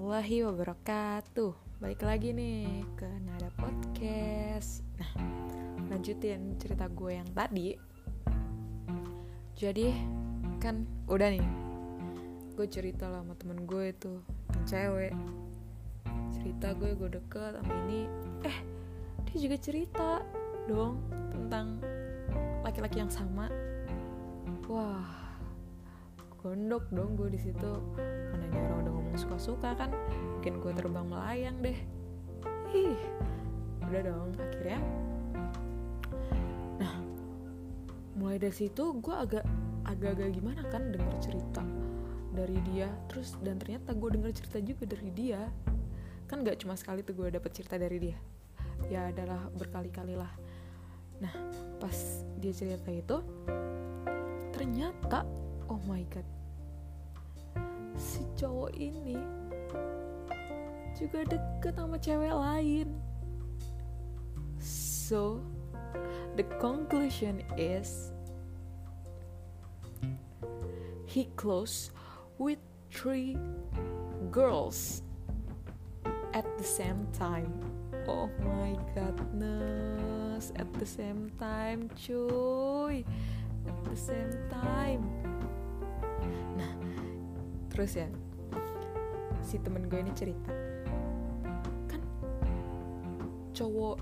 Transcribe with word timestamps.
warahmatullahi 0.00 0.48
wabarakatuh. 0.48 1.52
Balik 1.76 2.00
lagi 2.08 2.32
nih 2.32 2.88
ke 2.96 3.04
Nada 3.20 3.52
Podcast. 3.52 4.80
Nah, 4.96 5.12
lanjutin 5.92 6.56
cerita 6.56 6.88
gue 6.88 7.20
yang 7.20 7.28
tadi. 7.36 7.76
Jadi, 9.60 9.92
kan 10.56 10.88
udah 11.04 11.28
nih. 11.28 11.44
Gue 12.56 12.64
cerita 12.64 13.12
lah 13.12 13.20
sama 13.20 13.36
temen 13.36 13.68
gue 13.68 13.92
itu 13.92 14.24
Yang 14.56 14.64
cewek. 14.72 15.12
Cerita 16.32 16.72
gue, 16.80 16.96
gue 16.96 17.08
deket 17.20 17.60
sama 17.60 17.72
ini. 17.84 18.08
Eh, 18.48 18.58
dia 19.28 19.36
juga 19.36 19.56
cerita 19.60 20.24
dong 20.64 20.96
Tentang 21.28 21.76
laki-laki 22.64 23.04
yang 23.04 23.12
sama. 23.12 23.52
Wah, 24.64 25.19
gondok 26.40 26.88
dong 26.88 27.20
gue 27.20 27.28
di 27.28 27.40
situ. 27.40 27.72
Mana 28.32 28.44
ini 28.48 28.56
orang 28.56 28.78
udah 28.88 28.92
ngomong 28.96 29.16
suka-suka 29.20 29.76
kan 29.76 29.92
bikin 30.40 30.56
gue 30.56 30.72
terbang 30.72 31.04
melayang 31.04 31.56
deh. 31.60 31.76
Ih 32.72 32.96
udah 33.84 34.00
dong 34.00 34.32
akhirnya. 34.40 34.80
Nah 36.80 36.94
mulai 38.16 38.40
dari 38.40 38.56
situ 38.56 38.96
gue 39.04 39.12
agak 39.12 39.44
agak-agak 39.84 40.32
gimana 40.32 40.64
kan 40.72 40.88
denger 40.88 41.16
cerita 41.20 41.60
dari 42.32 42.56
dia. 42.72 42.88
Terus 43.12 43.36
dan 43.44 43.60
ternyata 43.60 43.92
gue 43.92 44.08
denger 44.08 44.32
cerita 44.32 44.58
juga 44.64 44.88
dari 44.88 45.10
dia. 45.12 45.44
Kan 46.24 46.40
gak 46.46 46.64
cuma 46.64 46.72
sekali 46.78 47.04
tuh 47.04 47.12
gue 47.20 47.28
dapet 47.28 47.52
cerita 47.52 47.76
dari 47.76 48.00
dia. 48.00 48.16
Ya 48.88 49.12
adalah 49.12 49.52
berkali-kali 49.52 50.16
lah. 50.16 50.32
Nah 51.20 51.34
pas 51.76 52.24
dia 52.40 52.56
cerita 52.56 52.88
itu 52.88 53.20
ternyata 54.56 55.28
oh 55.70 55.78
my 55.86 56.02
god. 56.10 56.26
Si 57.94 58.26
cowok 58.34 58.74
ini 58.74 59.14
juga 60.98 61.22
deket 61.30 61.78
sama 61.78 61.96
cewek 62.02 62.34
lain. 62.34 62.88
So 64.58 65.38
the 66.34 66.44
conclusion 66.58 67.46
is 67.54 68.10
he 71.06 71.30
close 71.38 71.94
with 72.38 72.58
three 72.90 73.38
girls 74.34 75.06
at 76.34 76.46
the 76.58 76.66
same 76.66 77.06
time. 77.14 77.54
Oh 78.10 78.26
my 78.42 78.74
godness 78.90 80.50
at 80.58 80.66
the 80.82 80.86
same 80.86 81.30
time 81.38 81.86
cuy. 81.94 83.06
At 83.68 83.76
the 83.86 83.98
same 83.98 84.34
time 84.50 85.29
terus 87.80 87.96
ya. 87.96 88.12
Si 89.40 89.56
temen 89.56 89.88
gue 89.88 90.04
ini 90.04 90.12
cerita. 90.12 90.52
Kan 91.88 92.04
cowok 93.56 93.96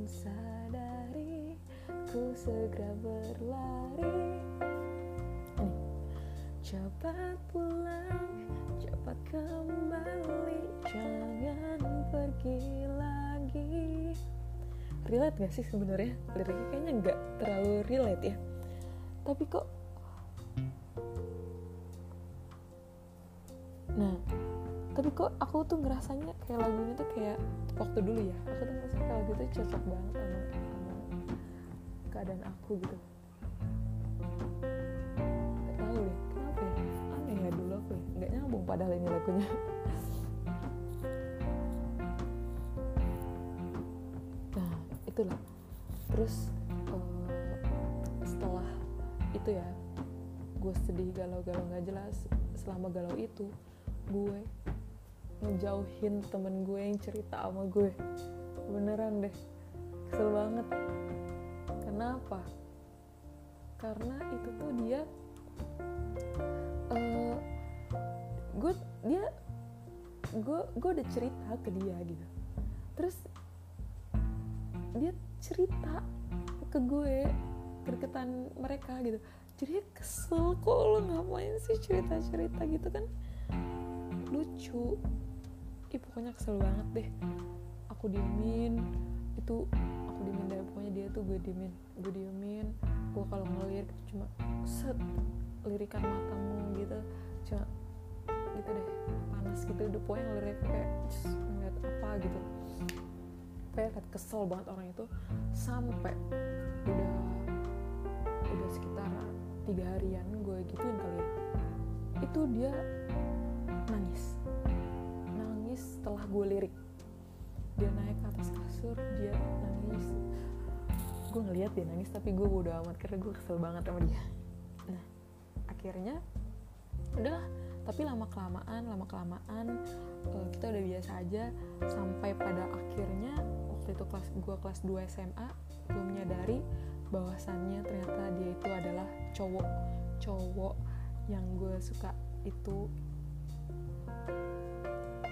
sadari 0.07 1.59
ku 2.07 2.31
segera 2.33 2.95
berlari. 3.03 4.39
Cepat 6.67 7.39
pulang, 7.55 8.27
cepat 8.83 9.15
kembali 9.31 10.67
Jangan 10.83 12.11
pergi 12.11 12.59
lagi 12.91 14.11
Relate 15.07 15.47
gak 15.47 15.55
sih 15.55 15.63
sebenarnya? 15.63 16.11
Liriknya 16.35 16.67
kayaknya 16.75 16.93
nggak 16.99 17.19
terlalu 17.39 17.75
relate 17.87 18.35
ya 18.35 18.37
Tapi 19.23 19.43
kok 19.47 19.76
tapi 24.97 25.13
kok 25.13 25.29
aku 25.45 25.61
tuh 25.69 25.77
ngerasanya 25.77 26.33
kayak 26.49 26.65
lagu 26.65 26.79
ini 26.81 26.93
tuh 26.97 27.09
kayak 27.13 27.37
waktu 27.77 27.99
dulu 28.01 28.21
ya. 28.33 28.37
Aku 28.49 28.63
tuh 28.65 28.73
ngerasa 28.73 28.97
kayak 28.97 29.13
lagu 29.13 29.31
itu 29.37 29.45
cocok 29.61 29.83
banget 29.85 30.13
sama, 30.17 30.41
keadaan 32.09 32.43
aku 32.49 32.71
gitu. 32.81 32.97
Gak 35.69 35.77
tahu 35.77 36.01
deh 36.01 36.17
kenapa 36.33 36.61
ya? 36.65 36.75
Aneh 37.13 37.37
ya 37.37 37.51
dulu 37.53 37.73
aku 37.77 37.91
ya. 37.93 38.03
Nggak 38.17 38.31
nyambung 38.33 38.65
padahal 38.65 38.93
ini 38.97 39.09
lagunya. 39.13 39.49
Nah 44.57 44.71
itulah. 45.05 45.41
Terus 46.09 46.49
uh, 46.89 47.29
setelah 48.25 48.69
itu 49.37 49.61
ya 49.61 49.69
gue 50.57 50.73
sedih 50.89 51.13
galau-galau 51.13 51.69
nggak 51.69 51.85
jelas. 51.85 52.17
Selama 52.57 52.89
galau 52.89 53.13
itu 53.21 53.53
gue 54.09 54.41
ngejauhin 55.45 56.25
temen 56.33 56.65
gue 56.65 56.81
yang 56.81 56.99
cerita 57.01 57.45
sama 57.45 57.69
gue. 57.69 57.93
Beneran 58.73 59.21
deh. 59.21 59.35
Kesel 60.09 60.29
banget. 60.33 60.67
Kenapa? 61.85 62.41
Karena 63.77 64.17
itu 64.33 64.49
tuh 64.57 64.71
dia 64.81 65.01
uh, 66.93 67.37
gue 68.57 68.73
dia 69.05 69.25
gue 70.33 70.61
gue 70.81 70.91
udah 70.97 71.07
cerita 71.13 71.49
ke 71.61 71.71
dia 71.77 71.97
gitu. 72.05 72.27
Terus 72.97 73.17
dia 74.97 75.13
cerita 75.45 76.01
ke 76.73 76.79
gue 76.81 77.29
kedeketan 77.85 78.51
mereka 78.57 78.97
gitu. 79.05 79.21
Jadi 79.57 79.81
kesel 79.97 80.57
kok 80.61 80.81
lo 80.85 81.01
ngapain 81.01 81.57
sih 81.65 81.81
cerita 81.81 82.21
cerita 82.29 82.61
gitu 82.69 82.89
kan 82.93 83.05
lucu. 84.31 84.99
Ih 85.97 86.01
pokoknya 86.03 86.37
kesel 86.37 86.61
banget 86.61 86.87
deh. 86.93 87.09
Aku 87.89 88.13
diemin. 88.13 88.85
Itu 89.41 89.65
aku 90.09 90.21
diemin 90.29 90.47
deh. 90.53 90.61
Pokoknya 90.73 90.91
dia 90.93 91.07
tuh 91.15 91.23
gue 91.25 91.39
diemin 91.41 91.73
gue 91.97 92.13
diemin. 92.13 92.67
Gue 93.17 93.25
kalau 93.33 93.49
ngelirik 93.49 93.89
cuma 94.13 94.29
set 94.69 94.97
lirikan 95.65 96.05
matamu 96.05 96.77
gitu. 96.77 96.99
Cuma 97.49 97.65
gitu 98.61 98.71
deh 98.73 98.87
panas 99.33 99.61
gitu. 99.65 99.81
Udah 99.89 100.01
pokoknya 100.05 100.25
ngelirik 100.29 100.59
kayak 100.69 100.91
ngeliat 101.33 101.75
apa 101.81 102.09
gitu. 102.21 102.39
Kayak 103.73 103.89
liat 103.97 104.07
kesel 104.13 104.43
banget 104.45 104.67
orang 104.69 104.87
itu. 104.93 105.05
Sampai 105.57 106.13
udah 106.85 107.15
udah 108.47 108.69
sekitar 108.69 109.11
tiga 109.67 109.85
harian 109.97 110.27
gue 110.45 110.59
gituin 110.71 110.97
kali 111.01 111.17
ya. 111.19 111.29
Itu 112.23 112.41
dia 112.53 112.73
nangis. 113.91 114.25
Nangis 115.37 115.83
setelah 115.99 116.25
gue 116.27 116.45
lirik. 116.47 116.75
Dia 117.77 117.91
naik 117.93 118.17
ke 118.21 118.27
atas 118.33 118.49
kasur 118.51 118.97
dia 119.21 119.35
nangis. 119.63 120.07
Gue 121.31 121.43
ngeliat 121.45 121.73
dia 121.77 121.85
nangis 121.85 122.09
tapi 122.11 122.33
gue 122.33 122.47
udah 122.47 122.81
amat 122.85 122.97
karena 122.97 123.21
gue 123.21 123.33
kesel 123.37 123.61
banget 123.61 123.83
sama 123.87 124.01
dia. 124.03 124.23
Nah 124.89 125.03
akhirnya 125.69 126.17
udah 127.17 127.41
tapi 127.87 128.03
lama 128.03 128.27
kelamaan 128.35 128.83
lama 128.91 129.07
kelamaan 129.07 129.67
uh, 130.27 130.47
kita 130.57 130.65
udah 130.73 130.83
biasa 130.83 131.11
aja. 131.23 131.45
Sampai 131.87 132.35
pada 132.35 132.67
akhirnya 132.73 133.35
waktu 133.71 133.95
itu 133.95 134.05
kelas 134.09 134.27
gue 134.35 134.57
kelas 134.59 134.79
2 134.83 135.13
SMA 135.13 135.49
gue 135.87 136.03
menyadari 136.03 136.59
bahwasannya 137.15 137.87
ternyata 137.87 138.23
dia 138.35 138.49
itu 138.51 138.67
adalah 138.67 139.09
cowok. 139.37 139.67
Cowok 140.19 140.75
yang 141.31 141.45
gue 141.59 141.75
suka 141.79 142.11
itu 142.47 142.91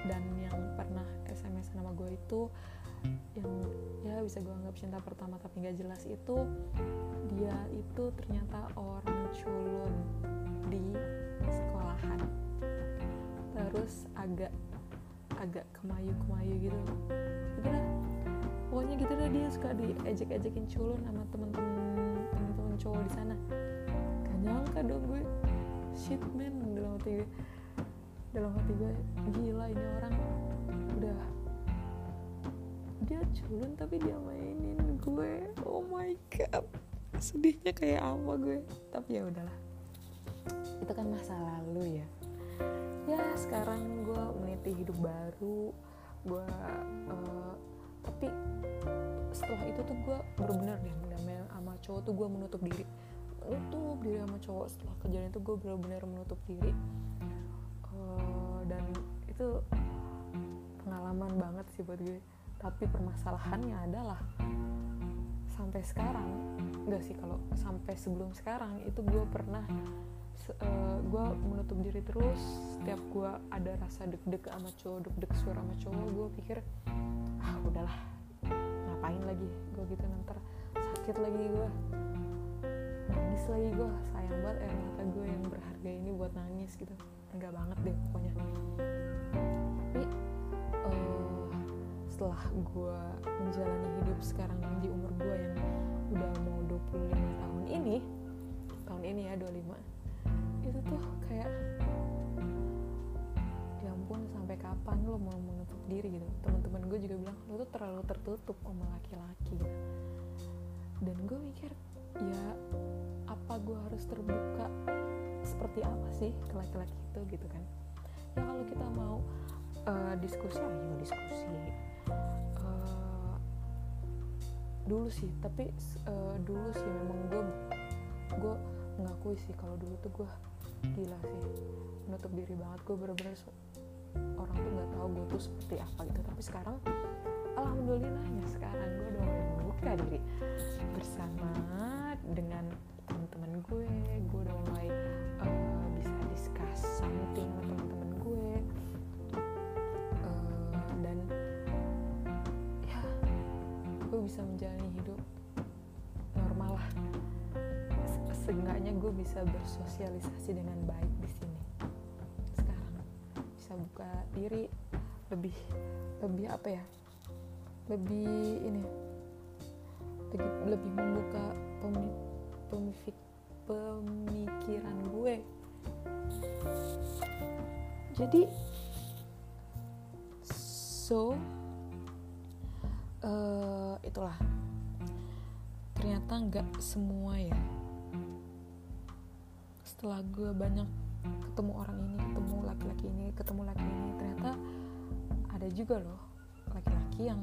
dan 0.04 0.22
yang 0.36 0.58
pernah 0.76 1.06
SMS 1.28 1.72
nama 1.72 1.90
gue 1.96 2.12
itu 2.12 2.48
yang 3.36 3.50
ya 4.04 4.16
bisa 4.24 4.40
gue 4.40 4.52
anggap 4.52 4.76
cinta 4.76 4.98
pertama 5.00 5.36
tapi 5.40 5.60
nggak 5.60 5.76
jelas 5.76 6.02
itu 6.08 6.36
dia 7.36 7.56
itu 7.72 8.04
ternyata 8.16 8.68
orang 8.76 9.20
culun 9.36 9.92
di 10.68 10.84
sekolahan. 11.48 12.20
Terus 13.54 14.08
agak 14.16 14.52
agak 15.36 15.66
kemayu 15.76 16.12
kemayu 16.24 16.54
gitu. 16.68 16.80
Gitu 17.60 17.68
lah. 17.68 17.86
Pokoknya 18.70 18.94
gitu 18.98 19.14
lah 19.14 19.28
dia 19.30 19.46
suka 19.52 19.70
diejek-ejekin 19.76 20.64
culun 20.70 20.98
sama 21.04 21.22
temen-temen 21.30 21.76
temen-temen 22.32 22.74
cowok 22.80 23.02
di 23.04 23.12
sana. 23.12 23.36
Gak 24.24 24.38
nyangka 24.42 24.80
dong 24.86 25.04
gue. 25.10 25.22
Shit 25.94 26.22
man 26.34 26.54
dalam 26.74 26.98
hati 26.98 27.22
gue 27.22 27.28
dalam 28.34 28.50
hati 28.50 28.72
gue 28.74 28.92
gila 29.38 29.64
ini 29.70 29.84
orang 30.02 30.14
udah 30.98 31.20
dia 33.04 33.20
culun 33.36 33.70
tapi 33.78 34.00
dia 34.00 34.16
mainin 34.26 34.98
gue. 34.98 35.32
Oh 35.62 35.84
my 35.86 36.16
god. 36.32 36.64
Sedihnya 37.20 37.70
kayak 37.76 38.02
apa 38.02 38.32
gue? 38.40 38.58
Tapi 38.90 39.20
ya 39.20 39.22
udahlah. 39.28 39.58
Itu 40.82 40.92
kan 40.92 41.06
masa 41.12 41.36
lalu 41.36 42.00
ya. 42.02 42.06
Ya 43.04 43.20
sekarang 43.36 44.08
gue 44.08 44.22
meniti 44.40 44.72
hidup 44.82 44.96
baru 44.98 45.70
gue 46.24 46.46
uh, 47.12 47.52
tapi 48.00 48.32
setelah 49.36 49.60
itu 49.68 49.80
tuh 49.84 49.96
gue 50.08 50.18
bener-bener 50.40 50.80
deh 50.80 50.94
mendamai 51.04 51.36
sama 51.52 51.76
cowok 51.84 52.00
tuh 52.08 52.14
gue 52.16 52.28
menutup 52.32 52.60
diri. 52.64 52.84
Menutup 53.44 53.96
diri 54.00 54.18
sama 54.24 54.38
cowok. 54.40 54.66
Setelah 54.72 54.94
kejadian 55.04 55.30
itu 55.30 55.40
gue 55.44 55.54
bener-bener 55.60 56.02
menutup 56.08 56.40
diri. 56.48 56.72
Uh, 57.94 58.33
dan 58.68 58.84
itu 59.28 59.60
pengalaman 60.84 61.32
banget 61.36 61.66
sih 61.74 61.82
buat 61.84 62.00
gue. 62.00 62.20
Tapi 62.60 62.88
permasalahannya 62.88 63.76
adalah 63.84 64.20
sampai 65.54 65.84
sekarang 65.86 66.28
enggak 66.88 67.02
sih 67.04 67.14
kalau 67.14 67.38
sampai 67.54 67.94
sebelum 67.94 68.32
sekarang 68.34 68.82
itu 68.88 69.00
gue 69.04 69.24
pernah 69.30 69.62
uh, 70.64 70.98
gue 71.04 71.24
menutup 71.44 71.78
diri 71.84 72.00
terus. 72.04 72.40
Setiap 72.78 73.00
gue 73.12 73.30
ada 73.52 73.72
rasa 73.80 74.08
deg-deg 74.08 74.44
sama 74.48 74.70
cowok 74.80 74.98
deg-deg 75.08 75.32
suara 75.40 75.60
sama 75.60 75.74
cowok 75.78 76.06
gue 76.10 76.26
pikir 76.42 76.58
ah 77.44 77.56
udahlah 77.64 77.96
ngapain 78.88 79.22
lagi? 79.24 79.48
Gue 79.76 79.84
gitu 79.92 80.04
nanti 80.04 80.24
sakit 81.04 81.20
lagi 81.20 81.44
gue 81.52 81.68
nangis 83.12 83.44
lagi 83.50 83.68
gue 83.76 83.90
sayang 84.12 84.38
banget 84.40 84.58
air 84.64 84.76
mata 84.78 85.02
gue 85.04 85.26
yang 85.26 85.44
berharga 85.44 85.90
ini 85.90 86.10
buat 86.16 86.32
nangis 86.32 86.72
gitu. 86.78 86.94
Enggak 87.36 87.52
banget 87.52 87.78
deh 87.84 87.96
pokoknya. 88.08 88.32
Tapi 89.92 90.04
uh, 90.88 91.48
setelah 92.08 92.42
gue 92.52 92.98
menjalani 93.26 93.88
hidup 94.00 94.18
sekarang 94.22 94.58
di 94.80 94.88
umur 94.88 95.10
gue 95.18 95.36
yang 95.36 95.58
udah 96.14 96.32
mau 96.46 96.60
25 96.68 97.10
tahun 97.12 97.64
ini 97.66 97.96
tahun 98.84 99.02
ini 99.02 99.22
ya 99.26 99.34
25 99.40 99.94
itu 100.64 100.78
tuh 100.88 101.02
kayak 101.28 101.50
ya 103.84 103.90
ampun 103.92 104.24
sampai 104.32 104.56
kapan 104.56 104.96
lo 105.04 105.20
mau 105.20 105.36
menutup 105.36 105.80
diri? 105.90 106.16
gitu. 106.16 106.28
Teman-teman 106.40 106.82
gue 106.88 106.98
juga 107.04 107.14
bilang 107.28 107.38
lo 107.50 107.54
tuh 107.60 107.70
terlalu 107.74 108.02
tertutup 108.08 108.56
sama 108.64 108.84
laki-laki. 108.96 109.58
Dan 111.04 111.16
gue 111.28 111.36
mikir 111.36 111.68
ya 112.22 112.42
apa 113.26 113.58
gue 113.58 113.78
harus 113.90 114.02
terbuka 114.06 114.66
seperti 115.44 115.80
apa 115.84 116.08
sih 116.16 116.30
ke 116.48 116.54
laki-laki 116.56 116.94
itu 117.12 117.20
gitu 117.38 117.46
kan. 117.50 117.62
Ya 118.34 118.42
kalau 118.42 118.64
kita 118.66 118.86
mau 118.94 119.16
uh, 119.86 120.14
diskusi 120.18 120.58
ayo 120.58 120.94
diskusi. 120.98 121.46
Uh, 122.58 123.36
dulu 124.84 125.08
sih 125.08 125.30
tapi 125.40 125.68
uh, 126.08 126.36
dulu 126.44 126.68
sih 126.72 126.88
memang 126.88 127.18
gue 127.30 127.42
gue 128.40 128.54
mengakui 129.00 129.36
sih 129.38 129.54
kalau 129.58 129.74
dulu 129.78 129.94
tuh 130.02 130.12
gue 130.22 130.30
gila 130.96 131.18
sih 131.20 131.42
menutup 132.08 132.32
diri 132.32 132.54
banget. 132.56 132.80
Gue 132.86 132.96
bener-bener 132.96 133.36
orang 134.38 134.56
tuh 134.56 134.70
nggak 134.70 134.90
tahu 134.94 135.06
gue 135.10 135.26
tuh 135.34 135.40
seperti 135.50 135.74
apa 135.82 136.00
gitu. 136.08 136.20
Tapi 136.22 136.42
sekarang 136.42 136.76
alhamdulillahnya 137.54 138.46
sekarang 138.50 138.90
gue 138.98 139.08
udah 139.14 139.26
membuka 139.58 139.92
diri. 140.02 140.20
Bersama 140.94 141.50
dengan 142.34 142.64
teman-teman 143.06 143.52
gue 143.68 143.86
gue 144.30 144.40
udah 144.42 144.56
mulai 144.70 144.88
uh, 145.44 145.86
bisa 145.94 146.14
discuss 146.32 146.80
something 146.98 147.48
sama 147.60 147.74
teman-teman 147.78 148.10
gue. 148.22 148.52
Uh, 150.22 150.90
dan 151.02 151.18
ya 152.88 153.00
gue 154.10 154.20
bisa 154.24 154.40
menjalani 154.42 154.88
hidup 154.98 155.20
normal 156.34 156.78
lah. 156.78 156.88
Seenggaknya 158.44 158.92
gue 159.00 159.12
bisa 159.16 159.40
bersosialisasi 159.40 160.50
dengan 160.52 160.76
baik 160.84 161.12
di 161.24 161.30
sini. 161.32 161.60
Sekarang 162.52 162.94
bisa 163.56 163.72
buka 163.72 164.10
diri 164.36 164.68
lebih 165.32 165.56
lebih 166.20 166.46
apa 166.52 166.68
ya 166.80 166.84
lebih 167.92 168.64
ini 168.64 168.82
lebih, 170.34 170.50
lebih 170.66 170.92
membuka 170.98 171.44
pemifik, 172.72 173.16
pemikiran 173.70 174.96
gue. 175.14 175.36
Jadi 178.18 178.42
so 180.42 181.38
uh, 183.22 183.94
itulah. 184.02 184.34
Ternyata 185.94 186.32
nggak 186.50 186.68
semua 186.82 187.38
ya. 187.38 187.58
Setelah 189.86 190.18
gue 190.34 190.50
banyak 190.50 190.88
ketemu 191.54 191.72
orang 191.78 191.98
ini 192.02 192.16
ketemu 192.18 192.56
laki-laki 192.66 193.04
ini 193.08 193.26
ketemu 193.32 193.62
laki 193.70 193.86
ini 193.86 194.10
ternyata 194.18 194.50
ada 195.54 195.68
juga 195.70 195.96
loh 196.02 196.33
laki-laki 197.14 197.30
yang 197.30 197.40